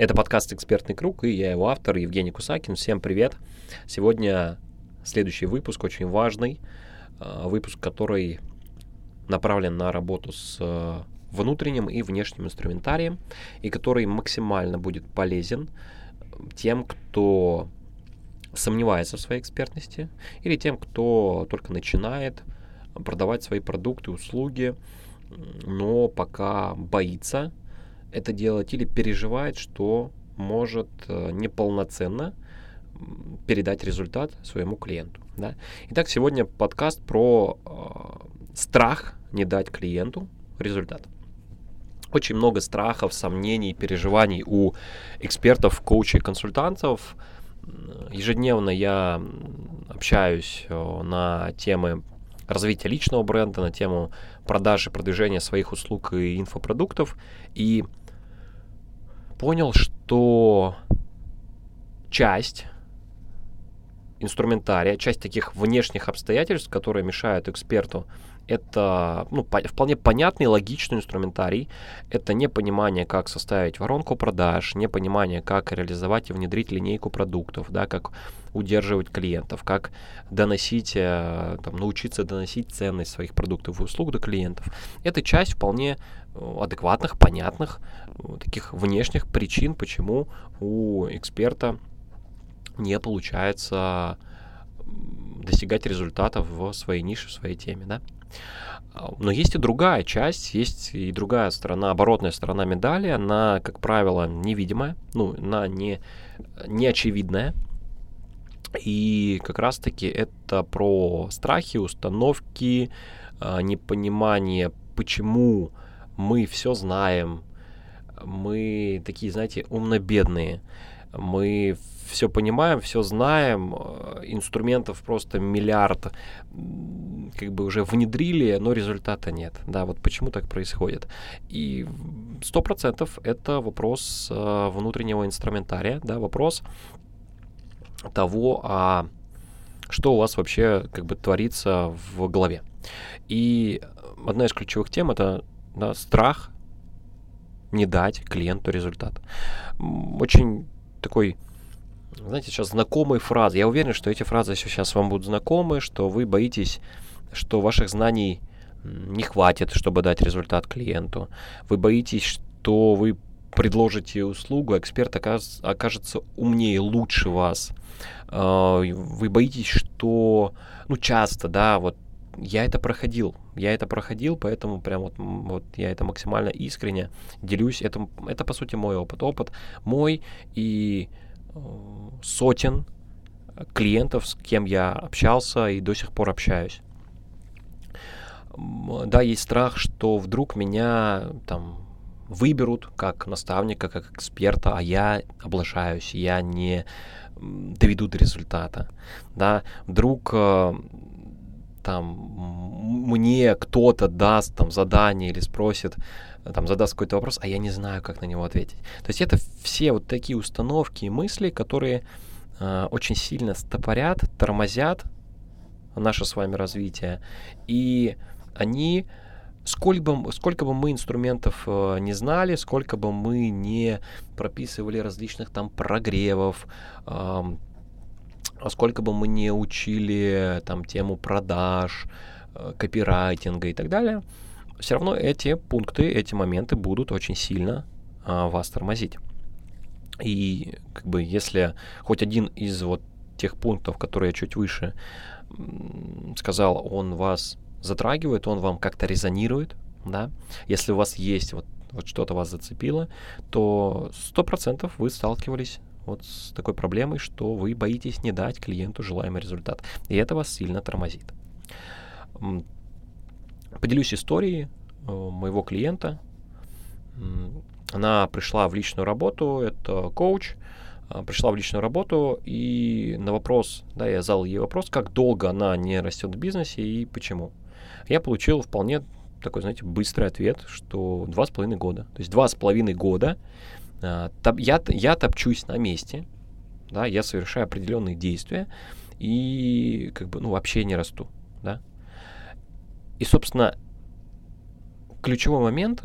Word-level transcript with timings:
Это 0.00 0.14
подкаст 0.14 0.50
«Экспертный 0.54 0.94
круг» 0.94 1.24
и 1.24 1.30
я 1.30 1.50
его 1.50 1.68
автор 1.68 1.94
Евгений 1.98 2.30
Кусакин. 2.30 2.74
Всем 2.74 3.02
привет! 3.02 3.36
Сегодня 3.86 4.56
следующий 5.04 5.44
выпуск, 5.44 5.84
очень 5.84 6.06
важный. 6.06 6.58
Э, 7.20 7.42
выпуск, 7.44 7.78
который 7.78 8.40
направлен 9.28 9.76
на 9.76 9.92
работу 9.92 10.32
с 10.32 10.56
э, 10.58 11.02
внутренним 11.30 11.90
и 11.90 12.00
внешним 12.00 12.46
инструментарием, 12.46 13.18
и 13.60 13.68
который 13.68 14.06
максимально 14.06 14.78
будет 14.78 15.04
полезен 15.04 15.68
тем, 16.54 16.84
кто 16.84 17.68
сомневается 18.54 19.18
в 19.18 19.20
своей 19.20 19.42
экспертности, 19.42 20.08
или 20.42 20.56
тем, 20.56 20.78
кто 20.78 21.46
только 21.50 21.74
начинает 21.74 22.42
продавать 22.94 23.42
свои 23.42 23.60
продукты, 23.60 24.10
услуги, 24.10 24.74
но 25.66 26.08
пока 26.08 26.74
боится 26.74 27.52
это 28.12 28.32
делать 28.32 28.74
или 28.74 28.84
переживает, 28.84 29.56
что 29.56 30.10
может 30.36 30.88
э, 31.08 31.30
неполноценно 31.32 32.34
передать 33.46 33.84
результат 33.84 34.30
своему 34.42 34.76
клиенту. 34.76 35.20
Да? 35.36 35.54
Итак, 35.90 36.08
сегодня 36.08 36.44
подкаст 36.44 37.02
про 37.02 37.58
э, 37.64 38.54
страх 38.54 39.14
не 39.32 39.44
дать 39.44 39.70
клиенту 39.70 40.28
результат. 40.58 41.02
Очень 42.12 42.36
много 42.36 42.60
страхов, 42.60 43.12
сомнений, 43.12 43.72
переживаний 43.72 44.42
у 44.44 44.72
экспертов, 45.20 45.80
коучей, 45.80 46.18
консультантов. 46.20 47.14
Ежедневно 48.10 48.70
я 48.70 49.22
общаюсь 49.88 50.66
э, 50.68 51.02
на 51.02 51.52
темы 51.56 52.02
развития 52.48 52.88
личного 52.88 53.22
бренда, 53.22 53.60
на 53.60 53.70
тему 53.70 54.10
продажи, 54.44 54.90
продвижения 54.90 55.40
своих 55.40 55.72
услуг 55.72 56.12
и 56.12 56.38
инфопродуктов. 56.38 57.16
И 57.54 57.84
понял, 59.40 59.72
что 59.72 60.76
часть 62.10 62.66
инструментария, 64.20 64.96
часть 64.96 65.20
таких 65.20 65.54
внешних 65.56 66.08
обстоятельств, 66.08 66.70
которые 66.70 67.04
мешают 67.04 67.48
эксперту 67.48 68.06
это 68.50 69.28
ну, 69.30 69.44
по, 69.44 69.60
вполне 69.60 69.96
понятный, 69.96 70.46
логичный 70.46 70.98
инструментарий. 70.98 71.68
Это 72.10 72.34
непонимание, 72.34 73.06
как 73.06 73.28
составить 73.28 73.78
воронку 73.78 74.16
продаж, 74.16 74.74
непонимание, 74.74 75.40
как 75.40 75.70
реализовать 75.70 76.30
и 76.30 76.32
внедрить 76.32 76.72
линейку 76.72 77.10
продуктов, 77.10 77.70
да, 77.70 77.86
как 77.86 78.10
удерживать 78.52 79.08
клиентов, 79.10 79.62
как 79.62 79.92
доносить, 80.30 80.96
э, 80.96 81.58
там, 81.62 81.76
научиться 81.76 82.24
доносить 82.24 82.72
ценность 82.72 83.12
своих 83.12 83.34
продуктов 83.34 83.80
и 83.80 83.84
услуг 83.84 84.10
до 84.10 84.18
клиентов. 84.18 84.66
Это 85.04 85.22
часть 85.22 85.52
вполне 85.52 85.96
э, 86.34 86.56
адекватных, 86.60 87.16
понятных, 87.16 87.78
э, 88.18 88.36
таких 88.42 88.72
внешних 88.72 89.28
причин, 89.28 89.76
почему 89.76 90.26
у 90.58 91.06
эксперта 91.08 91.78
не 92.78 92.98
получается 92.98 94.18
достигать 95.42 95.86
результатов 95.86 96.46
в 96.48 96.72
своей 96.72 97.02
нише, 97.02 97.28
в 97.28 97.32
своей 97.32 97.56
теме, 97.56 97.86
да. 97.86 98.00
Но 99.18 99.30
есть 99.30 99.54
и 99.54 99.58
другая 99.58 100.02
часть, 100.02 100.54
есть 100.54 100.94
и 100.94 101.12
другая 101.12 101.50
сторона, 101.50 101.90
оборотная 101.90 102.32
сторона 102.32 102.64
медали. 102.64 103.08
Она, 103.08 103.60
как 103.62 103.80
правило, 103.80 104.26
невидимая, 104.26 104.96
ну, 105.14 105.34
она 105.38 105.68
не, 105.68 106.00
не 106.66 106.86
очевидная. 106.86 107.54
И 108.84 109.40
как 109.44 109.58
раз-таки 109.58 110.06
это 110.06 110.62
про 110.62 111.28
страхи, 111.30 111.76
установки, 111.76 112.90
а, 113.40 113.62
непонимание, 113.62 114.72
почему 114.96 115.70
мы 116.16 116.46
все 116.46 116.74
знаем, 116.74 117.42
мы 118.24 119.02
такие, 119.04 119.32
знаете, 119.32 119.64
умно-бедные, 119.70 120.60
мы 121.12 121.76
все 122.10 122.28
понимаем, 122.28 122.80
все 122.80 123.02
знаем, 123.02 123.74
э, 123.74 124.22
инструментов 124.24 125.02
просто 125.02 125.38
миллиард, 125.38 126.12
как 127.38 127.52
бы 127.52 127.64
уже 127.64 127.84
внедрили, 127.84 128.58
но 128.60 128.72
результата 128.72 129.30
нет. 129.30 129.54
Да, 129.66 129.84
вот 129.84 129.98
почему 129.98 130.30
так 130.30 130.48
происходит. 130.48 131.06
И 131.48 131.86
сто 132.42 132.62
процентов 132.62 133.18
это 133.22 133.60
вопрос 133.60 134.28
э, 134.30 134.68
внутреннего 134.72 135.24
инструментария, 135.24 136.00
да, 136.02 136.18
вопрос 136.18 136.62
того, 138.14 138.60
а 138.64 139.06
что 139.88 140.14
у 140.14 140.18
вас 140.18 140.36
вообще 140.36 140.86
как 140.92 141.04
бы 141.04 141.16
творится 141.16 141.94
в 142.14 142.28
голове. 142.28 142.62
И 143.28 143.80
одна 144.26 144.46
из 144.46 144.52
ключевых 144.52 144.90
тем 144.90 145.10
это 145.10 145.44
да, 145.76 145.94
страх 145.94 146.50
не 147.72 147.86
дать 147.86 148.24
клиенту 148.24 148.70
результат. 148.70 149.20
Очень 149.78 150.66
такой 151.00 151.36
знаете, 152.16 152.50
сейчас 152.50 152.68
знакомые 152.70 153.20
фразы. 153.20 153.58
Я 153.58 153.68
уверен, 153.68 153.94
что 153.94 154.10
эти 154.10 154.22
фразы 154.22 154.54
сейчас 154.56 154.94
вам 154.94 155.08
будут 155.08 155.26
знакомы, 155.26 155.80
что 155.80 156.08
вы 156.08 156.26
боитесь, 156.26 156.80
что 157.32 157.60
ваших 157.60 157.88
знаний 157.88 158.40
не 158.84 159.22
хватит, 159.22 159.72
чтобы 159.72 160.02
дать 160.02 160.20
результат 160.20 160.66
клиенту. 160.66 161.28
Вы 161.68 161.76
боитесь, 161.76 162.22
что 162.22 162.94
вы 162.94 163.16
предложите 163.54 164.24
услугу, 164.24 164.76
эксперт 164.76 165.14
окажется 165.62 166.20
умнее, 166.36 166.80
лучше 166.80 167.30
вас. 167.30 167.70
А, 168.28 168.80
вы 168.80 169.28
боитесь, 169.28 169.66
что, 169.66 170.54
ну, 170.88 170.96
часто, 170.96 171.48
да, 171.48 171.78
вот 171.78 171.96
я 172.40 172.64
это 172.64 172.78
проходил, 172.78 173.34
я 173.54 173.74
это 173.74 173.86
проходил, 173.86 174.36
поэтому 174.36 174.80
прям 174.80 175.02
вот, 175.02 175.14
вот 175.18 175.64
я 175.76 175.90
это 175.90 176.04
максимально 176.04 176.48
искренне 176.48 177.10
делюсь. 177.42 177.82
Это, 177.82 178.08
это 178.26 178.44
по 178.44 178.52
сути 178.52 178.76
мой 178.76 178.96
опыт, 178.96 179.22
опыт 179.22 179.52
мой 179.84 180.22
и 180.54 181.08
сотен 182.22 182.86
клиентов, 183.74 184.26
с 184.26 184.34
кем 184.34 184.64
я 184.64 184.92
общался 184.92 185.68
и 185.68 185.80
до 185.80 185.94
сих 185.94 186.12
пор 186.12 186.30
общаюсь. 186.30 186.80
Да, 188.56 189.20
есть 189.20 189.42
страх, 189.42 189.76
что 189.76 190.18
вдруг 190.18 190.56
меня 190.56 191.30
там 191.46 191.78
выберут 192.28 192.88
как 192.96 193.26
наставника, 193.26 193.88
как 193.88 194.12
эксперта, 194.12 194.76
а 194.76 194.82
я 194.82 195.22
облажаюсь, 195.42 196.14
я 196.14 196.40
не 196.40 196.84
доведу 197.36 198.06
до 198.06 198.18
результата. 198.18 198.88
Да, 199.34 199.62
вдруг 199.86 200.30
э, 200.32 200.74
там 201.82 202.14
мне 203.10 203.54
кто-то 203.54 204.08
даст 204.08 204.54
там 204.54 204.70
задание 204.70 205.30
или 205.30 205.40
спросит, 205.40 205.96
там 206.54 206.66
задаст 206.66 206.94
какой-то 206.94 207.16
вопрос, 207.16 207.38
а 207.42 207.46
я 207.46 207.58
не 207.58 207.70
знаю, 207.70 208.02
как 208.02 208.20
на 208.20 208.26
него 208.26 208.44
ответить. 208.44 208.78
То 209.02 209.08
есть 209.08 209.20
это 209.20 209.36
все 209.62 209.92
вот 209.92 210.06
такие 210.06 210.36
установки 210.36 211.04
и 211.04 211.10
мысли, 211.10 211.50
которые 211.50 212.04
э, 212.58 212.88
очень 212.90 213.16
сильно 213.16 213.54
стопорят, 213.54 214.18
тормозят 214.38 215.04
наше 215.96 216.24
с 216.24 216.36
вами 216.36 216.54
развитие, 216.54 217.20
и 217.66 218.16
они 218.54 219.06
сколько 219.64 220.12
бы, 220.12 220.32
сколько 220.32 220.64
бы 220.64 220.74
мы 220.74 220.92
инструментов 220.92 221.64
э, 221.66 221.98
не 222.00 222.12
знали, 222.12 222.54
сколько 222.54 222.96
бы 222.96 223.12
мы 223.12 223.50
не 223.50 224.00
прописывали 224.36 224.98
различных 224.98 225.50
там 225.50 225.68
прогревов, 225.68 226.66
э, 227.06 227.42
сколько 228.68 229.02
бы 229.02 229.12
мы 229.14 229.28
не 229.28 229.50
учили 229.52 230.62
там 230.66 230.84
тему 230.84 231.16
продаж, 231.16 232.06
э, 232.54 232.74
копирайтинга 232.76 233.68
и 233.68 233.74
так 233.74 233.88
далее, 233.88 234.22
все 234.80 234.94
равно 234.94 235.14
эти 235.14 235.54
пункты, 235.54 236.08
эти 236.10 236.34
моменты 236.34 236.76
будут 236.76 237.12
очень 237.12 237.34
сильно 237.34 237.86
а, 238.24 238.48
вас 238.48 238.70
тормозить. 238.70 239.16
И 240.22 240.74
как 240.92 241.06
бы 241.06 241.22
если 241.22 241.74
хоть 242.00 242.22
один 242.22 242.46
из 242.46 242.82
вот 242.82 243.02
тех 243.36 243.56
пунктов, 243.56 243.96
которые 243.98 244.28
я 244.28 244.32
чуть 244.32 244.56
выше 244.56 244.94
сказал, 246.36 246.86
он 246.90 247.14
вас 247.14 247.58
затрагивает, 247.82 248.46
он 248.46 248.58
вам 248.58 248.78
как-то 248.78 249.06
резонирует, 249.06 249.76
да, 250.04 250.30
если 250.66 250.92
у 250.92 250.96
вас 250.96 251.16
есть 251.16 251.52
вот, 251.52 251.64
вот 251.92 252.06
что-то 252.06 252.34
вас 252.34 252.50
зацепило, 252.50 253.08
то 253.50 254.10
сто 254.14 254.44
процентов 254.44 254.98
вы 254.98 255.10
сталкивались 255.10 255.80
вот 256.06 256.24
с 256.24 256.52
такой 256.52 256.74
проблемой, 256.74 257.18
что 257.18 257.54
вы 257.54 257.74
боитесь 257.74 258.22
не 258.22 258.32
дать 258.32 258.58
клиенту 258.58 259.02
желаемый 259.02 259.40
результат. 259.40 259.82
И 260.08 260.16
это 260.16 260.34
вас 260.34 260.48
сильно 260.48 260.80
тормозит. 260.80 261.24
Поделюсь 263.80 264.12
историей 264.14 264.68
э, 265.06 265.12
моего 265.12 265.62
клиента. 265.62 266.18
Она 267.92 268.26
пришла 268.28 268.68
в 268.68 268.74
личную 268.74 269.04
работу, 269.04 269.60
это 269.60 270.10
коуч, 270.10 270.54
а, 271.08 271.24
пришла 271.24 271.50
в 271.50 271.56
личную 271.56 271.82
работу, 271.82 272.40
и 272.44 273.16
на 273.18 273.32
вопрос, 273.32 273.82
да, 273.96 274.08
я 274.08 274.22
задал 274.22 274.44
ей 274.44 274.58
вопрос, 274.58 274.88
как 274.90 275.12
долго 275.12 275.50
она 275.50 275.76
не 275.76 276.00
растет 276.00 276.34
в 276.34 276.38
бизнесе 276.38 276.82
и 276.82 277.04
почему. 277.04 277.50
Я 278.08 278.20
получил 278.20 278.62
вполне 278.62 279.02
такой, 279.42 279.62
знаете, 279.62 279.84
быстрый 279.84 280.28
ответ, 280.28 280.62
что 280.68 281.24
два 281.26 281.46
с 281.46 281.50
половиной 281.50 281.78
года. 281.78 282.04
То 282.14 282.20
есть 282.20 282.30
два 282.30 282.46
с 282.46 282.54
половиной 282.54 282.94
года 282.94 283.38
я, 284.02 284.80
я 284.88 285.14
топчусь 285.14 285.66
на 285.66 285.76
месте, 285.76 286.26
да, 286.90 287.06
я 287.06 287.22
совершаю 287.22 287.64
определенные 287.64 288.14
действия 288.14 288.68
и 289.18 290.10
как 290.14 290.28
бы, 290.28 290.40
ну, 290.40 290.50
вообще 290.50 290.84
не 290.84 290.96
расту, 290.96 291.28
да. 291.62 291.80
И, 293.18 293.24
собственно, 293.24 293.76
ключевой 295.22 295.60
момент, 295.60 296.02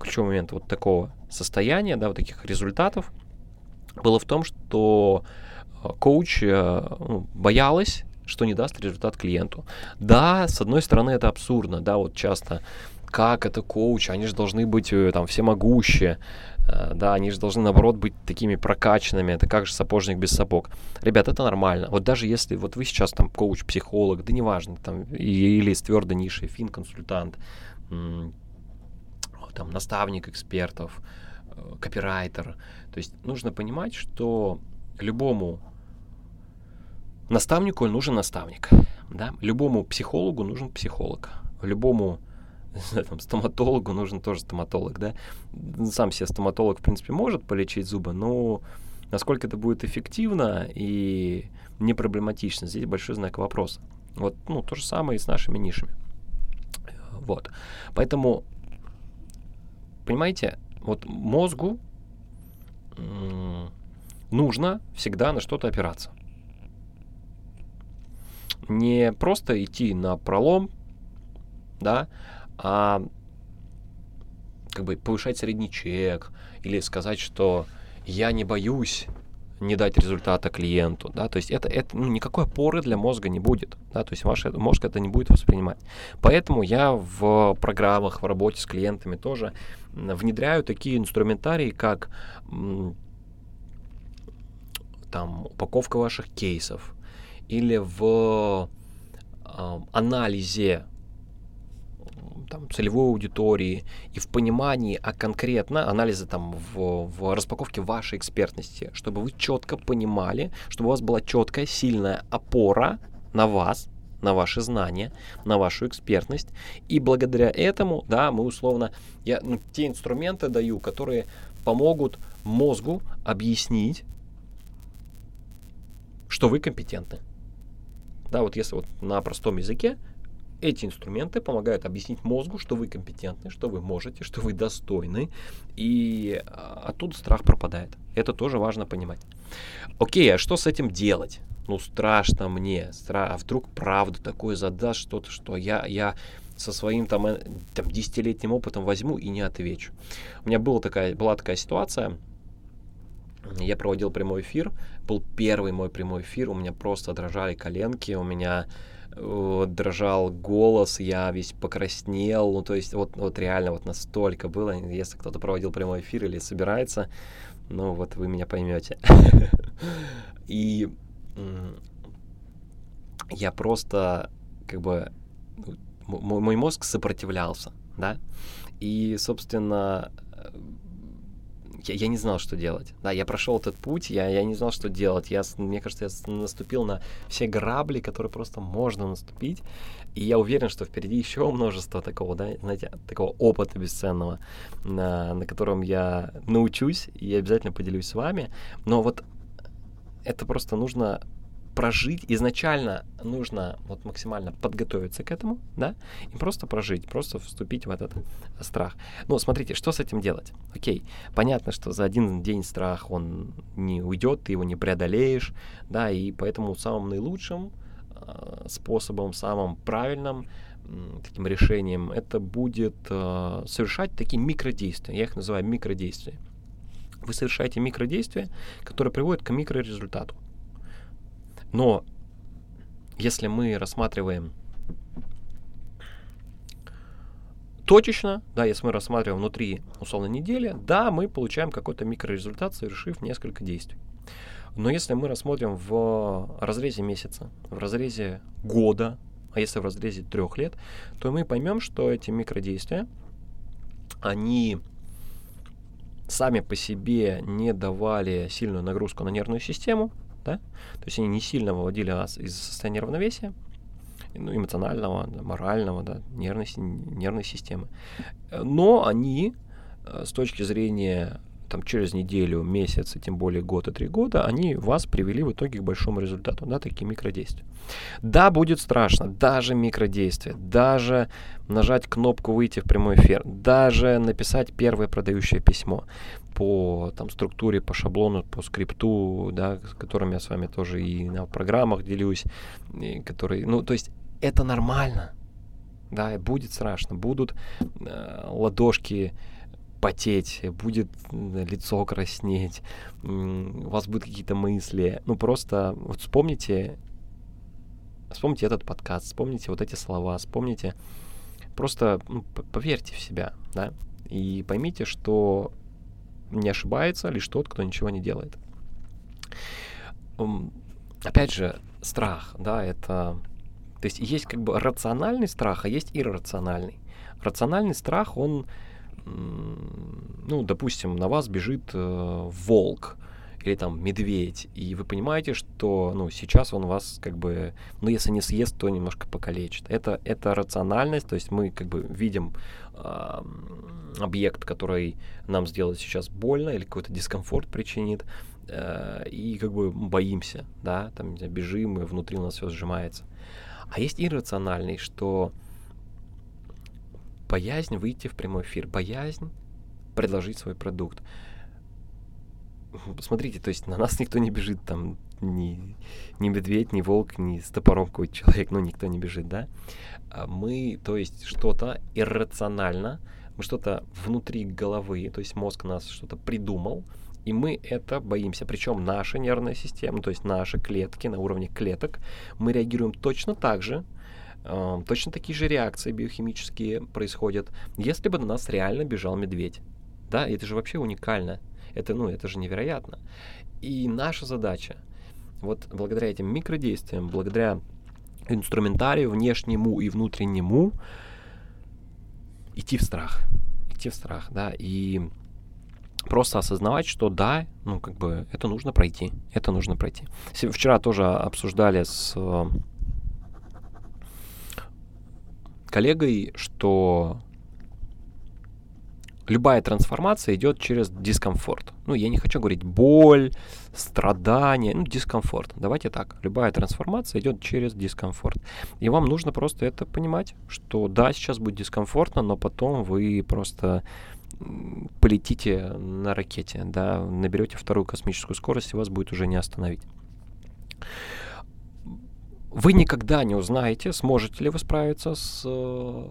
ключевой 0.00 0.28
момент 0.28 0.52
вот 0.52 0.68
такого 0.68 1.12
состояния, 1.28 1.96
да, 1.96 2.08
вот 2.08 2.16
таких 2.16 2.44
результатов, 2.44 3.12
было 3.96 4.18
в 4.18 4.24
том, 4.24 4.44
что 4.44 5.24
э, 5.82 5.88
коуч 5.98 6.42
э, 6.42 6.86
ну, 7.00 7.26
боялась, 7.34 8.04
что 8.26 8.44
не 8.44 8.54
даст 8.54 8.80
результат 8.80 9.16
клиенту. 9.16 9.64
Да, 9.98 10.48
с 10.48 10.60
одной 10.60 10.82
стороны, 10.82 11.10
это 11.10 11.28
абсурдно, 11.28 11.80
да, 11.80 11.96
вот 11.96 12.14
часто 12.14 12.62
как 13.06 13.44
это 13.44 13.60
коуч, 13.60 14.08
они 14.08 14.26
же 14.26 14.34
должны 14.34 14.66
быть 14.66 14.92
э, 14.92 15.10
там 15.12 15.26
всемогущие, 15.26 16.18
да, 16.94 17.14
они 17.14 17.30
же 17.30 17.38
должны, 17.38 17.62
наоборот, 17.62 17.96
быть 17.96 18.14
такими 18.26 18.56
прокачанными, 18.56 19.32
это 19.32 19.48
как 19.48 19.66
же 19.66 19.74
сапожник 19.74 20.18
без 20.18 20.30
сапог. 20.30 20.70
Ребят, 21.02 21.28
это 21.28 21.42
нормально. 21.42 21.88
Вот 21.90 22.04
даже 22.04 22.26
если 22.26 22.56
вот 22.56 22.76
вы 22.76 22.84
сейчас 22.84 23.10
там 23.12 23.28
коуч-психолог, 23.28 24.24
да 24.24 24.32
неважно, 24.32 24.76
там, 24.76 25.02
или 25.04 25.72
с 25.72 25.82
твердой 25.82 26.16
нишей, 26.16 26.48
фин-консультант, 26.48 27.38
там, 27.88 29.70
наставник 29.70 30.28
экспертов, 30.28 31.02
копирайтер, 31.80 32.56
то 32.92 32.98
есть 32.98 33.14
нужно 33.24 33.52
понимать, 33.52 33.94
что 33.94 34.58
любому 34.98 35.60
наставнику 37.28 37.86
нужен 37.86 38.14
наставник. 38.14 38.70
Да? 39.10 39.34
Любому 39.40 39.84
психологу 39.84 40.44
нужен 40.44 40.70
психолог. 40.70 41.30
Любому 41.60 42.18
там, 43.08 43.20
стоматологу 43.20 43.92
нужен 43.92 44.20
тоже 44.20 44.40
стоматолог. 44.40 44.98
Да? 44.98 45.14
Сам 45.90 46.12
себе 46.12 46.26
стоматолог, 46.26 46.78
в 46.78 46.82
принципе, 46.82 47.12
может 47.12 47.42
полечить 47.42 47.86
зубы, 47.86 48.12
но 48.12 48.62
насколько 49.10 49.46
это 49.46 49.56
будет 49.56 49.84
эффективно 49.84 50.66
и 50.74 51.46
не 51.78 51.94
проблематично, 51.94 52.66
здесь 52.66 52.86
большой 52.86 53.14
знак 53.14 53.38
вопроса. 53.38 53.80
Вот, 54.14 54.34
ну, 54.48 54.62
то 54.62 54.74
же 54.74 54.84
самое 54.84 55.16
и 55.16 55.20
с 55.20 55.26
нашими 55.26 55.58
нишами. 55.58 55.92
Вот. 57.12 57.50
Поэтому, 57.94 58.44
понимаете, 60.06 60.58
вот 60.80 61.04
мозгу 61.06 61.78
нужно 64.30 64.80
всегда 64.94 65.32
на 65.32 65.40
что-то 65.40 65.68
опираться. 65.68 66.10
Не 68.68 69.12
просто 69.12 69.62
идти 69.62 69.94
на 69.94 70.16
пролом, 70.16 70.70
да, 71.80 72.08
а 72.62 73.02
как 74.70 74.84
бы 74.84 74.96
повышать 74.96 75.36
средний 75.36 75.70
чек 75.70 76.30
или 76.62 76.80
сказать, 76.80 77.18
что 77.18 77.66
я 78.06 78.32
не 78.32 78.44
боюсь 78.44 79.06
не 79.60 79.76
дать 79.76 79.96
результата 79.96 80.48
клиенту, 80.48 81.10
да, 81.14 81.28
то 81.28 81.36
есть 81.36 81.50
это, 81.50 81.68
это 81.68 81.96
ну, 81.96 82.08
никакой 82.08 82.44
опоры 82.44 82.82
для 82.82 82.96
мозга 82.96 83.28
не 83.28 83.38
будет, 83.38 83.76
да, 83.92 84.02
то 84.02 84.12
есть 84.12 84.24
ваш 84.24 84.44
мозг 84.44 84.84
это 84.84 84.98
не 84.98 85.08
будет 85.08 85.30
воспринимать. 85.30 85.78
Поэтому 86.20 86.62
я 86.62 86.92
в 86.92 87.54
программах, 87.60 88.22
в 88.22 88.26
работе 88.26 88.60
с 88.60 88.66
клиентами 88.66 89.14
тоже 89.14 89.52
внедряю 89.92 90.64
такие 90.64 90.96
инструментарии, 90.96 91.70
как 91.70 92.10
там 95.12 95.46
упаковка 95.46 95.96
ваших 95.96 96.28
кейсов 96.28 96.94
или 97.48 97.76
в 97.76 98.68
э, 99.44 99.80
анализе 99.92 100.86
там, 102.52 102.68
целевой 102.70 103.06
аудитории 103.06 103.84
и 104.12 104.20
в 104.20 104.28
понимании, 104.28 105.00
а 105.02 105.14
конкретно 105.14 105.88
анализа 105.88 106.26
там 106.26 106.52
в, 106.52 107.06
в 107.06 107.34
распаковке 107.34 107.80
вашей 107.80 108.18
экспертности, 108.18 108.90
чтобы 108.92 109.22
вы 109.22 109.32
четко 109.32 109.78
понимали, 109.78 110.52
чтобы 110.68 110.88
у 110.88 110.90
вас 110.90 111.00
была 111.00 111.22
четкая, 111.22 111.64
сильная 111.64 112.24
опора 112.30 112.98
на 113.32 113.46
вас, 113.46 113.88
на 114.20 114.34
ваши 114.34 114.60
знания, 114.60 115.12
на 115.46 115.56
вашу 115.56 115.86
экспертность. 115.86 116.48
И 116.88 117.00
благодаря 117.00 117.50
этому, 117.50 118.04
да, 118.06 118.30
мы 118.30 118.44
условно, 118.44 118.92
я 119.24 119.40
ну, 119.42 119.58
те 119.72 119.86
инструменты 119.86 120.48
даю, 120.48 120.78
которые 120.78 121.24
помогут 121.64 122.18
мозгу 122.44 123.00
объяснить, 123.24 124.04
что 126.28 126.50
вы 126.50 126.60
компетентны. 126.60 127.20
Да, 128.30 128.42
вот 128.42 128.56
если 128.56 128.74
вот 128.74 128.84
на 129.00 129.22
простом 129.22 129.56
языке, 129.56 129.96
эти 130.62 130.86
инструменты 130.86 131.40
помогают 131.40 131.84
объяснить 131.84 132.24
мозгу, 132.24 132.58
что 132.58 132.76
вы 132.76 132.86
компетентны, 132.86 133.50
что 133.50 133.68
вы 133.68 133.80
можете, 133.80 134.24
что 134.24 134.40
вы 134.40 134.52
достойны, 134.52 135.28
и 135.76 136.42
а, 136.46 136.84
оттуда 136.86 137.16
страх 137.16 137.42
пропадает. 137.42 137.90
Это 138.14 138.32
тоже 138.32 138.58
важно 138.58 138.86
понимать. 138.86 139.20
Окей, 139.98 140.32
а 140.32 140.38
что 140.38 140.56
с 140.56 140.66
этим 140.66 140.90
делать? 140.90 141.40
Ну, 141.66 141.78
страшно 141.78 142.48
мне, 142.48 142.92
стра... 142.92 143.34
а 143.34 143.36
вдруг 143.36 143.68
правда 143.68 144.22
такое 144.22 144.56
задаст 144.56 145.00
что-то, 145.00 145.30
что 145.30 145.56
я, 145.56 145.84
я 145.86 146.14
со 146.56 146.72
своим 146.72 147.06
там, 147.06 147.26
э, 147.26 147.40
там 147.74 147.90
десятилетним 147.90 148.52
опытом 148.52 148.84
возьму 148.84 149.18
и 149.18 149.28
не 149.28 149.40
отвечу. 149.40 149.92
У 150.44 150.48
меня 150.48 150.58
была 150.58 150.80
такая, 150.80 151.14
была 151.14 151.36
такая 151.36 151.56
ситуация, 151.56 152.18
я 153.58 153.76
проводил 153.76 154.10
прямой 154.10 154.42
эфир, 154.42 154.70
был 155.06 155.22
первый 155.36 155.72
мой 155.72 155.88
прямой 155.88 156.22
эфир, 156.22 156.50
у 156.50 156.54
меня 156.54 156.72
просто 156.72 157.12
дрожали 157.12 157.54
коленки, 157.54 158.12
у 158.12 158.22
меня 158.22 158.66
дрожал 159.14 160.30
голос, 160.30 161.00
я 161.00 161.30
весь 161.30 161.52
покраснел, 161.52 162.52
ну 162.52 162.62
то 162.62 162.74
есть 162.74 162.94
вот, 162.94 163.16
вот 163.16 163.38
реально 163.38 163.72
вот 163.72 163.84
настолько 163.84 164.48
было, 164.48 164.72
если 164.72 165.18
кто-то 165.18 165.38
проводил 165.38 165.70
прямой 165.70 166.00
эфир 166.00 166.24
или 166.24 166.38
собирается, 166.38 167.10
ну 167.68 167.94
вот 167.94 168.16
вы 168.16 168.28
меня 168.28 168.46
поймете. 168.46 168.98
И 170.48 170.88
я 173.30 173.52
просто 173.52 174.30
как 174.66 174.80
бы 174.80 175.12
мой 176.06 176.56
мозг 176.56 176.84
сопротивлялся, 176.84 177.72
да, 177.96 178.18
и, 178.80 179.16
собственно, 179.18 180.10
я, 181.88 181.94
я 181.94 182.08
не 182.08 182.16
знал, 182.16 182.38
что 182.38 182.56
делать. 182.56 182.94
Да, 183.02 183.10
я 183.10 183.24
прошел 183.24 183.58
этот 183.58 183.76
путь, 183.76 184.10
я, 184.10 184.28
я 184.28 184.44
не 184.44 184.54
знал, 184.54 184.72
что 184.72 184.88
делать. 184.88 185.30
Я, 185.30 185.42
мне 185.58 185.80
кажется, 185.80 186.04
я 186.04 186.32
наступил 186.32 186.84
на 186.84 187.02
все 187.28 187.46
грабли, 187.46 188.00
которые 188.00 188.30
просто 188.30 188.60
можно 188.60 189.08
наступить. 189.08 189.62
И 190.14 190.22
я 190.24 190.38
уверен, 190.38 190.68
что 190.68 190.84
впереди 190.84 191.16
еще 191.16 191.50
множество 191.50 192.02
такого, 192.02 192.34
да, 192.34 192.54
знаете, 192.60 192.92
такого 193.08 193.34
опыта 193.38 193.78
бесценного, 193.78 194.38
на, 194.84 195.34
на 195.34 195.46
котором 195.46 195.80
я 195.82 196.32
научусь 196.46 197.08
и 197.14 197.34
обязательно 197.34 197.72
поделюсь 197.72 198.08
с 198.08 198.14
вами. 198.14 198.50
Но 198.84 199.02
вот 199.02 199.24
это 200.24 200.44
просто 200.46 200.76
нужно 200.76 201.22
прожить, 201.74 202.24
изначально 202.28 203.04
нужно 203.24 203.78
вот 203.86 204.04
максимально 204.04 204.52
подготовиться 204.52 205.22
к 205.22 205.30
этому, 205.32 205.58
да, 205.76 205.94
и 206.32 206.36
просто 206.36 206.66
прожить, 206.66 207.06
просто 207.06 207.38
вступить 207.38 207.86
в 207.86 207.90
этот 207.90 208.12
страх. 208.60 208.96
Ну, 209.28 209.38
смотрите, 209.38 209.74
что 209.74 209.92
с 209.92 210.00
этим 210.00 210.20
делать? 210.20 210.52
Окей, 210.74 211.02
понятно, 211.34 211.72
что 211.72 211.92
за 211.92 212.04
один 212.04 212.42
день 212.42 212.62
страх, 212.62 213.10
он 213.10 213.54
не 213.76 214.02
уйдет, 214.02 214.42
ты 214.44 214.52
его 214.52 214.64
не 214.64 214.76
преодолеешь, 214.76 215.52
да, 215.88 216.10
и 216.10 216.32
поэтому 216.32 216.74
самым 216.74 217.08
наилучшим 217.08 217.70
э, 218.16 218.66
способом, 218.68 219.32
самым 219.32 219.76
правильным 219.76 220.46
таким 221.24 221.46
решением, 221.46 222.10
это 222.10 222.40
будет 222.40 222.94
э, 223.08 223.64
совершать 223.66 224.12
такие 224.12 224.38
микродействия. 224.38 225.16
Я 225.16 225.24
их 225.24 225.36
называю 225.36 225.64
микродействия. 225.64 226.34
Вы 227.24 227.34
совершаете 227.34 227.80
микродействия, 227.80 228.48
которые 228.82 229.12
приводят 229.12 229.44
к 229.44 229.50
микрорезультату. 229.50 230.34
Но 231.72 232.04
если 233.18 233.46
мы 233.46 233.78
рассматриваем 233.78 234.52
точечно, 237.86 238.42
да, 238.54 238.64
если 238.64 238.86
мы 238.86 238.92
рассматриваем 238.92 239.40
внутри 239.40 239.82
условно 240.00 240.26
недели, 240.26 240.74
да, 240.86 241.10
мы 241.10 241.28
получаем 241.28 241.70
какой-то 241.70 242.04
микрорезультат, 242.04 242.74
совершив 242.74 243.22
несколько 243.22 243.64
действий. 243.64 243.98
Но 244.76 244.88
если 244.88 245.14
мы 245.14 245.28
рассмотрим 245.28 245.76
в 245.76 246.56
разрезе 246.60 247.02
месяца, 247.02 247.50
в 247.68 247.78
разрезе 247.78 248.40
года, 248.62 249.18
а 249.52 249.60
если 249.60 249.80
в 249.80 249.84
разрезе 249.84 250.22
трех 250.22 250.56
лет, 250.56 250.74
то 251.20 251.30
мы 251.30 251.44
поймем, 251.44 251.80
что 251.80 252.10
эти 252.10 252.30
микродействия, 252.30 253.06
они 254.22 254.78
сами 256.28 256.60
по 256.60 256.74
себе 256.74 257.42
не 257.42 257.74
давали 257.74 258.48
сильную 258.50 258.82
нагрузку 258.82 259.24
на 259.24 259.28
нервную 259.28 259.60
систему, 259.60 260.10
да? 260.44 260.56
То 260.56 261.04
есть 261.06 261.18
они 261.18 261.28
не 261.28 261.40
сильно 261.40 261.74
выводили 261.74 262.10
вас 262.10 262.38
из 262.38 262.56
состояния 262.56 263.00
равновесия, 263.00 263.52
ну, 264.34 264.54
эмоционального, 264.54 265.28
морального, 265.42 266.02
да, 266.02 266.20
нервной, 266.34 266.66
нервной 266.76 267.44
системы. 267.44 267.88
Но 268.50 269.06
они 269.06 269.54
э, 270.06 270.24
с 270.26 270.32
точки 270.32 270.62
зрения 270.62 271.40
там, 271.72 271.82
через 271.82 272.12
неделю, 272.12 272.62
месяц, 272.62 273.16
и 273.16 273.18
тем 273.18 273.38
более 273.38 273.62
год 273.62 273.88
и 273.88 273.92
три 273.92 274.06
года, 274.06 274.44
они 274.44 274.74
вас 274.74 275.06
привели 275.06 275.42
в 275.42 275.52
итоге 275.52 275.78
к 275.78 275.82
большому 275.82 276.20
результату, 276.20 276.66
да, 276.66 276.78
такие 276.78 277.06
микродействия. 277.06 277.64
Да, 278.20 278.50
будет 278.50 278.78
страшно, 278.78 279.28
даже 279.28 279.74
микродействия, 279.74 280.54
даже 280.54 281.30
нажать 281.68 282.06
кнопку 282.06 282.52
«Выйти 282.52 282.80
в 282.80 282.84
прямой 282.84 283.14
эфир», 283.14 283.40
даже 283.46 284.18
написать 284.18 284.74
первое 284.74 285.08
продающее 285.08 285.60
письмо 285.60 286.04
по 286.54 287.10
там, 287.16 287.30
структуре, 287.30 287.80
по 287.80 287.94
шаблону, 287.94 288.42
по 288.42 288.60
скрипту, 288.60 289.48
да, 289.54 289.78
с 289.78 289.94
которым 289.94 290.32
я 290.32 290.40
с 290.40 290.50
вами 290.50 290.66
тоже 290.66 291.02
и 291.02 291.30
на 291.30 291.46
программах 291.46 292.02
делюсь, 292.02 292.44
и 293.00 293.20
которые, 293.20 293.66
ну, 293.66 293.82
то 293.82 293.94
есть 293.94 294.10
это 294.42 294.62
нормально, 294.62 295.32
да, 296.10 296.38
будет 296.38 296.74
страшно, 296.74 297.16
будут 297.16 297.54
э, 297.80 298.44
ладошки 298.50 299.32
потеть, 300.02 300.62
будет 300.82 301.08
лицо 301.30 302.04
краснеть, 302.04 302.82
у 303.22 303.88
вас 303.88 304.08
будут 304.08 304.24
какие-то 304.24 304.56
мысли. 304.56 305.22
Ну, 305.26 305.36
просто 305.36 305.94
вот 305.96 306.18
вспомните, 306.18 306.98
вспомните 308.32 308.66
этот 308.66 308.84
подкаст, 308.84 309.26
вспомните 309.26 309.70
вот 309.70 309.80
эти 309.80 309.94
слова, 309.94 310.36
вспомните, 310.38 310.96
просто 311.76 312.20
ну, 312.28 312.42
поверьте 312.72 313.14
в 313.14 313.20
себя, 313.20 313.54
да, 313.74 313.94
и 314.28 314.64
поймите, 314.66 315.04
что 315.04 315.70
не 316.50 316.68
ошибается 316.68 317.28
лишь 317.28 317.46
тот, 317.46 317.68
кто 317.68 317.84
ничего 317.84 318.10
не 318.10 318.20
делает. 318.20 318.58
Опять 321.22 321.52
же, 321.52 321.80
страх, 322.00 322.56
да, 322.58 322.84
это... 322.84 323.38
То 324.00 324.06
есть 324.06 324.18
есть 324.18 324.46
как 324.46 324.60
бы 324.60 324.80
рациональный 324.80 325.46
страх, 325.46 325.84
а 325.84 325.88
есть 325.88 326.10
иррациональный. 326.12 326.98
Рациональный 327.40 327.94
страх, 327.94 328.36
он 328.36 328.66
ну, 329.24 330.62
допустим, 330.62 331.16
на 331.16 331.28
вас 331.28 331.48
бежит 331.48 331.82
э, 331.92 332.50
волк 332.66 333.16
или 333.64 333.76
там 333.76 334.02
медведь, 334.02 334.68
и 334.74 334.94
вы 334.94 335.04
понимаете, 335.04 335.54
что, 335.54 336.12
ну, 336.14 336.30
сейчас 336.30 336.74
он 336.74 336.86
вас 336.86 337.18
как 337.22 337.36
бы, 337.38 337.74
ну, 338.00 338.08
если 338.08 338.30
не 338.30 338.40
съест, 338.40 338.76
то 338.76 338.88
немножко 338.88 339.26
покалечит. 339.28 339.84
Это, 339.88 340.20
это 340.24 340.54
рациональность, 340.54 341.28
то 341.28 341.36
есть 341.36 341.50
мы 341.52 341.70
как 341.70 341.86
бы 341.86 342.00
видим 342.02 342.52
э, 342.94 343.42
объект, 344.18 344.64
который 344.64 345.16
нам 345.46 345.66
сделает 345.66 345.98
сейчас 345.98 346.28
больно 346.28 346.70
или 346.70 346.84
какой-то 346.84 347.12
дискомфорт 347.12 347.68
причинит, 347.68 348.24
э, 348.68 349.28
и 349.30 349.56
как 349.58 349.72
бы 349.72 349.92
боимся, 349.92 350.64
да, 350.82 351.12
там, 351.16 351.34
бежим, 351.36 352.00
и 352.00 352.04
внутри 352.04 352.38
у 352.38 352.42
нас 352.42 352.54
все 352.54 352.68
сжимается. 352.68 353.24
А 353.90 354.00
есть 354.00 354.20
иррациональный, 354.20 354.96
что 354.98 355.52
боязнь 357.52 357.98
выйти 357.98 358.28
в 358.28 358.32
прямой 358.34 358.62
эфир, 358.62 358.86
боязнь 358.86 359.50
предложить 360.14 360.56
свой 360.56 360.74
продукт. 360.74 361.22
Смотрите, 363.20 363.60
то 363.60 363.68
есть 363.68 363.86
на 363.86 363.98
нас 363.98 364.18
никто 364.18 364.38
не 364.38 364.50
бежит, 364.50 364.80
там 364.86 365.18
ни, 365.42 365.94
ни 366.38 366.48
медведь, 366.48 366.94
ни 366.94 367.02
волк, 367.02 367.36
ни 367.36 367.58
с 367.58 367.68
топором 367.68 368.06
какой-то 368.06 368.34
человек, 368.34 368.70
ну 368.70 368.80
никто 368.80 369.06
не 369.06 369.18
бежит, 369.18 369.48
да. 369.48 369.68
А 370.30 370.46
мы, 370.46 370.98
то 371.04 371.18
есть 371.18 371.44
что-то 371.44 372.00
иррационально, 372.14 373.20
мы 373.58 373.62
что-то 373.64 374.02
внутри 374.24 374.64
головы, 374.64 375.28
то 375.28 375.40
есть 375.40 375.54
мозг 375.54 375.84
нас 375.84 376.08
что-то 376.08 376.36
придумал, 376.36 377.04
и 377.44 377.52
мы 377.52 377.78
это 377.82 378.20
боимся. 378.20 378.64
Причем 378.64 379.04
наша 379.04 379.38
нервная 379.38 379.74
система, 379.74 380.22
то 380.22 380.30
есть 380.30 380.44
наши 380.44 380.80
клетки 380.80 381.28
на 381.28 381.38
уровне 381.38 381.68
клеток, 381.68 382.18
мы 382.58 382.72
реагируем 382.72 383.12
точно 383.12 383.54
так 383.54 383.82
же, 383.82 384.04
Точно 384.64 385.32
такие 385.32 385.56
же 385.56 385.68
реакции 385.68 386.12
биохимические 386.12 387.04
происходят, 387.06 387.70
если 387.96 388.28
бы 388.28 388.38
на 388.38 388.46
нас 388.46 388.68
реально 388.68 389.04
бежал 389.04 389.36
медведь. 389.36 389.80
Да, 390.30 390.46
это 390.48 390.66
же 390.66 390.74
вообще 390.74 390.98
уникально. 390.98 391.60
Это, 391.94 392.14
ну, 392.14 392.28
это 392.28 392.48
же 392.48 392.58
невероятно. 392.58 393.18
И 393.80 394.08
наша 394.08 394.46
задача, 394.46 394.96
вот 395.60 395.88
благодаря 395.90 396.30
этим 396.30 396.46
микродействиям, 396.46 397.28
благодаря 397.28 397.80
инструментарию 398.48 399.30
внешнему 399.30 400.00
и 400.00 400.08
внутреннему, 400.08 400.92
идти 402.74 402.96
в 402.96 403.02
страх. 403.02 403.42
Идти 403.94 404.08
в 404.08 404.14
страх, 404.14 404.48
да, 404.50 404.72
и 404.78 405.20
просто 406.24 406.58
осознавать, 406.60 407.06
что 407.06 407.28
да, 407.28 407.66
ну, 407.84 408.00
как 408.00 408.14
бы 408.14 408.46
это 408.52 408.68
нужно 408.68 408.92
пройти, 408.92 409.32
это 409.52 409.72
нужно 409.72 409.96
пройти. 409.96 410.24
Вчера 410.52 410.98
тоже 410.98 411.26
обсуждали 411.26 412.04
с 412.04 412.34
коллегой, 415.92 416.52
что 416.56 417.36
любая 419.46 419.82
трансформация 419.82 420.54
идет 420.54 420.78
через 420.80 421.10
дискомфорт. 421.10 421.92
Ну, 422.06 422.14
я 422.14 422.30
не 422.30 422.38
хочу 422.38 422.58
говорить 422.58 422.82
боль, 422.82 423.52
страдания, 423.94 424.94
ну, 424.94 425.04
дискомфорт. 425.04 425.72
Давайте 425.76 426.08
так. 426.08 426.36
Любая 426.42 426.72
трансформация 426.72 427.40
идет 427.40 427.60
через 427.60 427.92
дискомфорт. 427.92 428.56
И 429.00 429.08
вам 429.10 429.26
нужно 429.26 429.52
просто 429.52 429.84
это 429.84 430.06
понимать, 430.06 430.54
что 430.66 431.08
да, 431.08 431.32
сейчас 431.32 431.58
будет 431.58 431.76
дискомфортно, 431.76 432.42
но 432.42 432.56
потом 432.56 433.04
вы 433.04 433.44
просто 433.46 434.02
полетите 435.20 435.88
на 435.88 436.34
ракете, 436.34 436.82
да, 436.84 437.22
наберете 437.24 437.76
вторую 437.76 438.06
космическую 438.06 438.54
скорость, 438.54 438.94
и 438.94 438.96
вас 438.96 439.08
будет 439.08 439.32
уже 439.32 439.46
не 439.46 439.56
остановить. 439.56 440.00
Вы 442.74 442.94
никогда 442.94 443.44
не 443.44 443.54
узнаете, 443.54 444.12
сможете 444.12 444.64
ли 444.64 444.70
вы 444.70 444.78
справиться 444.78 445.34
с 445.34 445.62
э, 445.66 446.28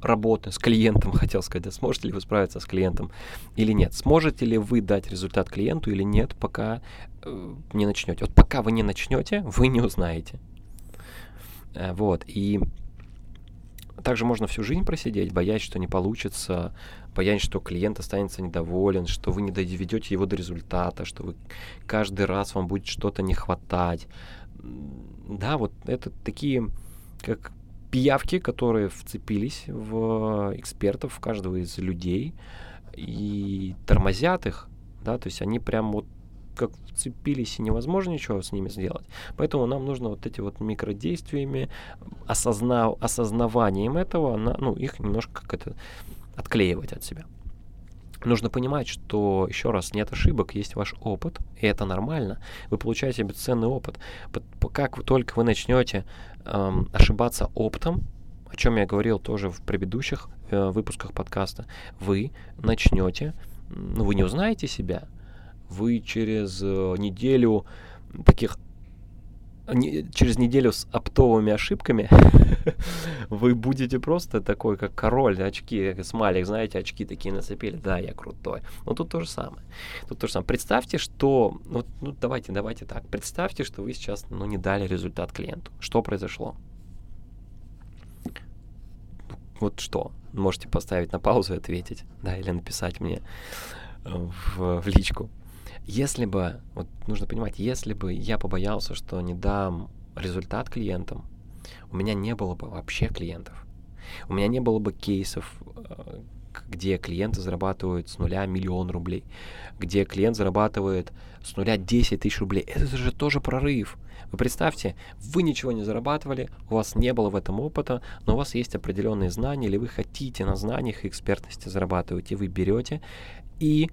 работой, 0.00 0.50
с 0.50 0.58
клиентом, 0.58 1.12
хотел 1.12 1.42
сказать, 1.42 1.72
сможете 1.74 2.08
ли 2.08 2.14
вы 2.14 2.22
справиться 2.22 2.58
с 2.58 2.64
клиентом 2.64 3.10
или 3.54 3.72
нет. 3.72 3.92
Сможете 3.92 4.46
ли 4.46 4.56
вы 4.56 4.80
дать 4.80 5.10
результат 5.10 5.50
клиенту 5.50 5.90
или 5.90 6.02
нет, 6.02 6.34
пока 6.40 6.80
э, 7.22 7.54
не 7.74 7.84
начнете. 7.84 8.24
Вот 8.24 8.34
пока 8.34 8.62
вы 8.62 8.72
не 8.72 8.82
начнете, 8.82 9.42
вы 9.42 9.68
не 9.68 9.82
узнаете. 9.82 10.40
Э, 11.74 11.92
вот, 11.92 12.24
и 12.26 12.60
также 14.02 14.24
можно 14.24 14.46
всю 14.46 14.62
жизнь 14.62 14.86
просидеть, 14.86 15.32
боясь, 15.32 15.60
что 15.60 15.78
не 15.78 15.86
получится, 15.86 16.72
боясь, 17.14 17.42
что 17.42 17.60
клиент 17.60 17.98
останется 17.98 18.40
недоволен, 18.40 19.06
что 19.06 19.32
вы 19.32 19.42
не 19.42 19.50
доведете 19.50 20.14
его 20.14 20.24
до 20.24 20.36
результата, 20.36 21.04
что 21.04 21.24
вы 21.24 21.34
каждый 21.86 22.24
раз 22.24 22.54
вам 22.54 22.68
будет 22.68 22.86
что-то 22.86 23.22
не 23.22 23.34
хватать 23.34 24.06
да, 24.62 25.56
вот 25.56 25.72
это 25.86 26.10
такие, 26.24 26.70
как 27.22 27.52
пиявки, 27.90 28.38
которые 28.38 28.88
вцепились 28.88 29.64
в 29.66 30.52
экспертов, 30.56 31.14
в 31.14 31.20
каждого 31.20 31.56
из 31.56 31.78
людей 31.78 32.34
и 32.94 33.74
тормозят 33.86 34.46
их, 34.46 34.68
да, 35.02 35.18
то 35.18 35.28
есть 35.28 35.42
они 35.42 35.58
прям 35.58 35.92
вот 35.92 36.06
как 36.56 36.70
вцепились 36.88 37.58
и 37.58 37.62
невозможно 37.62 38.10
ничего 38.10 38.42
с 38.42 38.50
ними 38.50 38.68
сделать. 38.68 39.06
Поэтому 39.36 39.66
нам 39.66 39.86
нужно 39.86 40.08
вот 40.08 40.26
эти 40.26 40.40
вот 40.40 40.60
микродействиями, 40.60 41.70
осозна, 42.26 42.88
осознаванием 43.00 43.96
этого, 43.96 44.36
на, 44.36 44.56
ну, 44.58 44.74
их 44.74 44.98
немножко 44.98 45.42
как 45.42 45.54
это 45.54 45.76
отклеивать 46.36 46.92
от 46.92 47.04
себя. 47.04 47.24
Нужно 48.24 48.50
понимать, 48.50 48.88
что, 48.88 49.46
еще 49.48 49.70
раз, 49.70 49.94
нет 49.94 50.12
ошибок, 50.12 50.54
есть 50.54 50.74
ваш 50.74 50.94
опыт, 51.00 51.38
и 51.60 51.66
это 51.66 51.84
нормально. 51.84 52.40
Вы 52.68 52.78
получаете 52.78 53.22
бесценный 53.22 53.68
опыт. 53.68 53.98
Как 54.72 55.02
только 55.04 55.38
вы 55.38 55.44
начнете 55.44 56.04
эм, 56.44 56.88
ошибаться 56.92 57.50
оптом, 57.54 58.02
о 58.50 58.56
чем 58.56 58.76
я 58.76 58.86
говорил 58.86 59.18
тоже 59.18 59.50
в 59.50 59.60
предыдущих 59.60 60.28
э, 60.50 60.70
выпусках 60.70 61.12
подкаста, 61.12 61.66
вы 62.00 62.32
начнете, 62.58 63.34
ну, 63.68 64.04
вы 64.04 64.14
не 64.14 64.24
узнаете 64.24 64.66
себя, 64.66 65.04
вы 65.68 66.00
через 66.00 66.60
э, 66.62 66.94
неделю 66.98 67.66
таких 68.24 68.58
через 70.14 70.38
неделю 70.38 70.72
с 70.72 70.86
оптовыми 70.92 71.52
ошибками 71.52 72.08
вы 73.28 73.54
будете 73.54 73.98
просто 73.98 74.40
такой, 74.40 74.76
как 74.76 74.94
король, 74.94 75.42
очки, 75.42 75.94
смайлик, 76.02 76.46
знаете, 76.46 76.78
очки 76.78 77.04
такие 77.04 77.34
нацепили, 77.34 77.76
да, 77.76 77.98
я 77.98 78.14
крутой. 78.14 78.62
Но 78.86 78.94
тут 78.94 79.10
то 79.10 79.20
же 79.20 79.28
самое. 79.28 79.62
Тут 80.08 80.18
то 80.18 80.26
же 80.26 80.32
самое. 80.32 80.46
Представьте, 80.46 80.98
что, 80.98 81.60
ну, 81.66 81.84
ну 82.00 82.14
давайте, 82.18 82.52
давайте 82.52 82.84
так, 82.84 83.06
представьте, 83.08 83.64
что 83.64 83.82
вы 83.82 83.92
сейчас, 83.92 84.26
ну, 84.30 84.46
не 84.46 84.58
дали 84.58 84.86
результат 84.86 85.32
клиенту. 85.32 85.70
Что 85.80 86.02
произошло? 86.02 86.56
Вот 89.60 89.80
что? 89.80 90.12
Можете 90.32 90.68
поставить 90.68 91.12
на 91.12 91.18
паузу 91.18 91.54
и 91.54 91.56
ответить, 91.56 92.04
да, 92.22 92.36
или 92.36 92.50
написать 92.50 93.00
мне 93.00 93.22
в, 94.04 94.80
в 94.80 94.86
личку. 94.86 95.28
Если 95.84 96.24
бы, 96.24 96.60
вот 96.74 96.86
нужно 97.06 97.26
понимать, 97.26 97.58
если 97.58 97.94
бы 97.94 98.12
я 98.12 98.38
побоялся, 98.38 98.94
что 98.94 99.20
не 99.20 99.34
дам 99.34 99.90
результат 100.16 100.68
клиентам, 100.68 101.24
у 101.90 101.96
меня 101.96 102.14
не 102.14 102.34
было 102.34 102.54
бы 102.54 102.68
вообще 102.68 103.08
клиентов. 103.08 103.66
У 104.28 104.34
меня 104.34 104.48
не 104.48 104.60
было 104.60 104.78
бы 104.78 104.92
кейсов, 104.92 105.60
э, 105.76 106.20
где 106.68 106.96
клиенты 106.98 107.40
зарабатывают 107.40 108.08
с 108.08 108.18
нуля 108.18 108.46
миллион 108.46 108.90
рублей, 108.90 109.24
где 109.78 110.04
клиент 110.04 110.36
зарабатывает 110.36 111.12
с 111.42 111.56
нуля 111.56 111.76
10 111.76 112.20
тысяч 112.20 112.40
рублей. 112.40 112.62
Это 112.62 112.96
же 112.96 113.12
тоже 113.12 113.40
прорыв. 113.40 113.96
Вы 114.30 114.38
представьте, 114.38 114.94
вы 115.20 115.42
ничего 115.42 115.72
не 115.72 115.84
зарабатывали, 115.84 116.50
у 116.68 116.74
вас 116.74 116.94
не 116.94 117.12
было 117.14 117.30
в 117.30 117.36
этом 117.36 117.60
опыта, 117.60 118.02
но 118.26 118.34
у 118.34 118.36
вас 118.36 118.54
есть 118.54 118.74
определенные 118.74 119.30
знания, 119.30 119.68
или 119.68 119.78
вы 119.78 119.88
хотите 119.88 120.44
на 120.44 120.56
знаниях 120.56 121.04
и 121.04 121.08
экспертности 121.08 121.68
зарабатывать, 121.68 122.30
и 122.30 122.34
вы 122.34 122.48
берете 122.48 123.00
и 123.58 123.90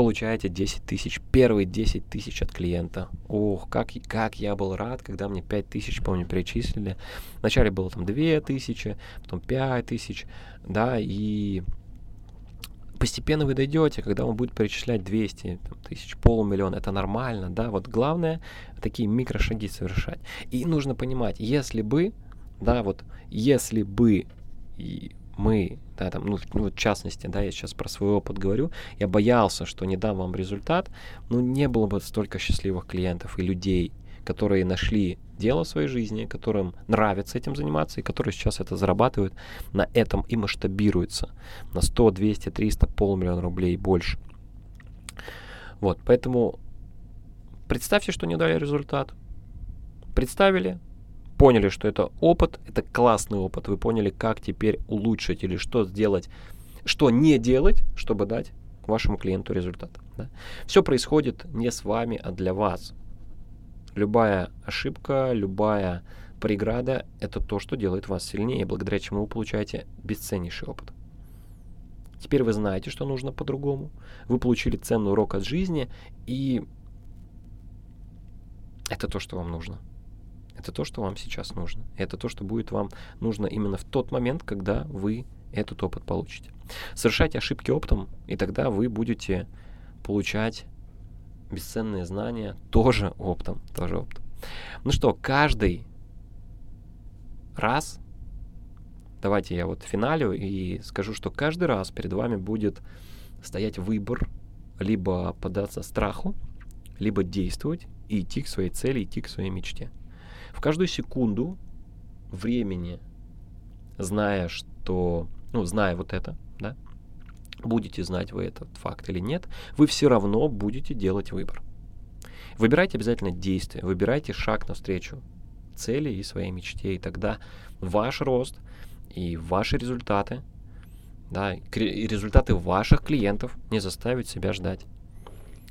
получаете 0.00 0.48
10 0.48 0.82
тысяч, 0.84 1.20
первые 1.30 1.66
10 1.66 2.08
тысяч 2.08 2.40
от 2.40 2.50
клиента. 2.50 3.10
Ох, 3.28 3.68
как, 3.68 3.90
как 4.08 4.36
я 4.36 4.56
был 4.56 4.74
рад, 4.74 5.02
когда 5.02 5.28
мне 5.28 5.42
5 5.42 5.68
тысяч, 5.68 6.00
помню, 6.00 6.24
перечислили. 6.26 6.96
Вначале 7.40 7.70
было 7.70 7.90
там 7.90 8.06
2 8.06 8.40
тысячи, 8.40 8.96
потом 9.22 9.40
5 9.40 9.84
тысяч, 9.84 10.24
да, 10.66 10.98
и 10.98 11.62
постепенно 12.98 13.44
вы 13.44 13.52
дойдете, 13.52 14.00
когда 14.00 14.24
он 14.24 14.36
будет 14.36 14.54
перечислять 14.54 15.04
200 15.04 15.58
там, 15.68 15.78
тысяч, 15.86 16.16
полумиллиона, 16.16 16.76
это 16.76 16.92
нормально, 16.92 17.50
да, 17.50 17.68
вот 17.68 17.86
главное 17.86 18.40
такие 18.80 19.06
микрошаги 19.06 19.66
совершать. 19.66 20.20
И 20.50 20.64
нужно 20.64 20.94
понимать, 20.94 21.36
если 21.38 21.82
бы, 21.82 22.14
да, 22.58 22.82
вот, 22.82 23.04
если 23.28 23.82
бы 23.82 24.24
и 24.78 25.12
мы, 25.40 25.78
да, 25.98 26.10
там, 26.10 26.26
ну, 26.26 26.38
ну, 26.52 26.70
в 26.70 26.76
частности, 26.76 27.26
да, 27.26 27.40
я 27.40 27.50
сейчас 27.50 27.74
про 27.74 27.88
свой 27.88 28.12
опыт 28.12 28.38
говорю, 28.38 28.70
я 28.98 29.08
боялся, 29.08 29.66
что 29.66 29.84
не 29.86 29.96
дам 29.96 30.18
вам 30.18 30.34
результат, 30.34 30.90
ну, 31.30 31.40
не 31.40 31.66
было 31.68 31.86
бы 31.86 32.00
столько 32.00 32.38
счастливых 32.38 32.86
клиентов 32.86 33.38
и 33.38 33.42
людей, 33.42 33.92
которые 34.24 34.64
нашли 34.64 35.18
дело 35.38 35.64
в 35.64 35.68
своей 35.68 35.88
жизни, 35.88 36.26
которым 36.26 36.74
нравится 36.86 37.38
этим 37.38 37.56
заниматься 37.56 38.00
и 38.00 38.02
которые 38.02 38.32
сейчас 38.32 38.60
это 38.60 38.76
зарабатывают 38.76 39.32
на 39.72 39.88
этом 39.94 40.24
и 40.28 40.36
масштабируются 40.36 41.30
на 41.72 41.80
100, 41.80 42.10
200, 42.10 42.50
300, 42.50 42.86
полмиллиона 42.86 43.40
рублей 43.40 43.74
и 43.74 43.78
больше. 43.78 44.18
Вот, 45.80 45.98
поэтому 46.04 46.58
представьте, 47.66 48.12
что 48.12 48.26
не 48.26 48.36
дали 48.36 48.58
результат. 48.58 49.14
Представили, 50.14 50.78
поняли, 51.40 51.70
что 51.70 51.88
это 51.88 52.12
опыт, 52.20 52.60
это 52.66 52.82
классный 52.82 53.38
опыт, 53.38 53.66
вы 53.66 53.78
поняли, 53.78 54.10
как 54.10 54.42
теперь 54.42 54.78
улучшить 54.88 55.42
или 55.42 55.56
что 55.56 55.84
сделать, 55.84 56.28
что 56.84 57.08
не 57.08 57.38
делать, 57.38 57.82
чтобы 57.96 58.26
дать 58.26 58.52
вашему 58.86 59.16
клиенту 59.16 59.54
результат. 59.54 59.90
Да? 60.18 60.28
Все 60.66 60.82
происходит 60.82 61.46
не 61.54 61.70
с 61.70 61.82
вами, 61.82 62.20
а 62.22 62.30
для 62.30 62.52
вас. 62.52 62.92
Любая 63.94 64.50
ошибка, 64.66 65.32
любая 65.32 66.02
преграда— 66.42 67.06
это 67.20 67.40
то, 67.40 67.58
что 67.58 67.74
делает 67.74 68.06
вас 68.06 68.22
сильнее, 68.22 68.66
благодаря 68.66 68.98
чему 68.98 69.22
вы 69.22 69.26
получаете 69.26 69.86
бесценнейший 70.04 70.68
опыт. 70.68 70.92
Теперь 72.22 72.42
вы 72.42 72.52
знаете, 72.52 72.90
что 72.90 73.06
нужно 73.06 73.32
по-другому. 73.32 73.88
Вы 74.28 74.38
получили 74.38 74.76
ценный 74.76 75.12
урок 75.12 75.34
от 75.34 75.46
жизни, 75.46 75.88
и 76.26 76.62
это 78.90 79.08
то, 79.08 79.18
что 79.18 79.38
вам 79.38 79.50
нужно. 79.50 79.78
Это 80.60 80.72
то, 80.72 80.84
что 80.84 81.00
вам 81.00 81.16
сейчас 81.16 81.54
нужно. 81.54 81.82
Это 81.96 82.18
то, 82.18 82.28
что 82.28 82.44
будет 82.44 82.70
вам 82.70 82.90
нужно 83.18 83.46
именно 83.46 83.78
в 83.78 83.84
тот 83.84 84.12
момент, 84.12 84.42
когда 84.42 84.84
вы 84.90 85.24
этот 85.52 85.82
опыт 85.82 86.04
получите. 86.04 86.52
Совершайте 86.94 87.38
ошибки 87.38 87.70
опытом, 87.70 88.10
и 88.26 88.36
тогда 88.36 88.68
вы 88.68 88.90
будете 88.90 89.48
получать 90.04 90.66
бесценные 91.50 92.04
знания 92.04 92.56
тоже 92.70 93.14
оптом. 93.18 93.62
Тоже 93.74 93.96
оптом. 93.96 94.22
Ну 94.84 94.92
что, 94.92 95.14
каждый 95.14 95.86
раз, 97.56 97.98
давайте 99.22 99.56
я 99.56 99.66
вот 99.66 99.82
финалю 99.82 100.32
и 100.32 100.80
скажу, 100.80 101.14
что 101.14 101.30
каждый 101.30 101.68
раз 101.68 101.90
перед 101.90 102.12
вами 102.12 102.36
будет 102.36 102.82
стоять 103.42 103.78
выбор 103.78 104.28
либо 104.78 105.32
податься 105.40 105.80
страху, 105.80 106.34
либо 106.98 107.24
действовать 107.24 107.86
и 108.10 108.20
идти 108.20 108.42
к 108.42 108.48
своей 108.48 108.68
цели, 108.68 109.04
идти 109.04 109.22
к 109.22 109.28
своей 109.28 109.48
мечте 109.48 109.90
в 110.52 110.60
каждую 110.60 110.88
секунду 110.88 111.56
времени, 112.30 112.98
зная, 113.98 114.48
что, 114.48 115.28
ну, 115.52 115.64
зная 115.64 115.96
вот 115.96 116.12
это, 116.12 116.36
да, 116.58 116.76
будете 117.62 118.02
знать 118.04 118.32
вы 118.32 118.44
этот 118.44 118.68
факт 118.74 119.08
или 119.08 119.18
нет, 119.18 119.48
вы 119.76 119.86
все 119.86 120.08
равно 120.08 120.48
будете 120.48 120.94
делать 120.94 121.32
выбор. 121.32 121.62
Выбирайте 122.58 122.98
обязательно 122.98 123.30
действие, 123.30 123.84
выбирайте 123.84 124.32
шаг 124.32 124.68
навстречу 124.68 125.20
цели 125.74 126.10
и 126.10 126.22
своей 126.22 126.50
мечте, 126.50 126.94
и 126.94 126.98
тогда 126.98 127.38
ваш 127.80 128.20
рост 128.20 128.56
и 129.14 129.36
ваши 129.36 129.76
результаты, 129.78 130.42
да, 131.30 131.54
и 131.54 132.06
результаты 132.06 132.54
ваших 132.54 133.02
клиентов 133.02 133.56
не 133.70 133.80
заставят 133.80 134.28
себя 134.28 134.52
ждать. 134.52 134.84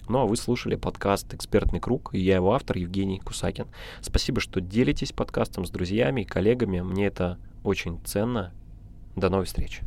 Ну 0.10 0.22
а 0.22 0.26
вы 0.26 0.38
слушали 0.38 0.76
подкаст 0.76 1.36
«Экспертный 1.36 1.80
круг» 1.80 2.16
и 2.16 2.20
я 2.20 2.38
его 2.38 2.56
автор 2.56 2.78
Евгений 2.78 3.20
Кусакин. 3.20 3.68
Спасибо, 4.02 4.42
что 4.42 4.60
делитесь 4.60 5.12
подкастом 5.12 5.66
с 5.66 5.70
друзьями 5.70 6.22
и 6.22 6.26
коллегами. 6.26 6.82
Мне 6.82 7.06
это 7.06 7.38
очень 7.64 8.00
ценно. 8.04 8.52
До 9.16 9.30
новых 9.30 9.46
встреч. 9.46 9.82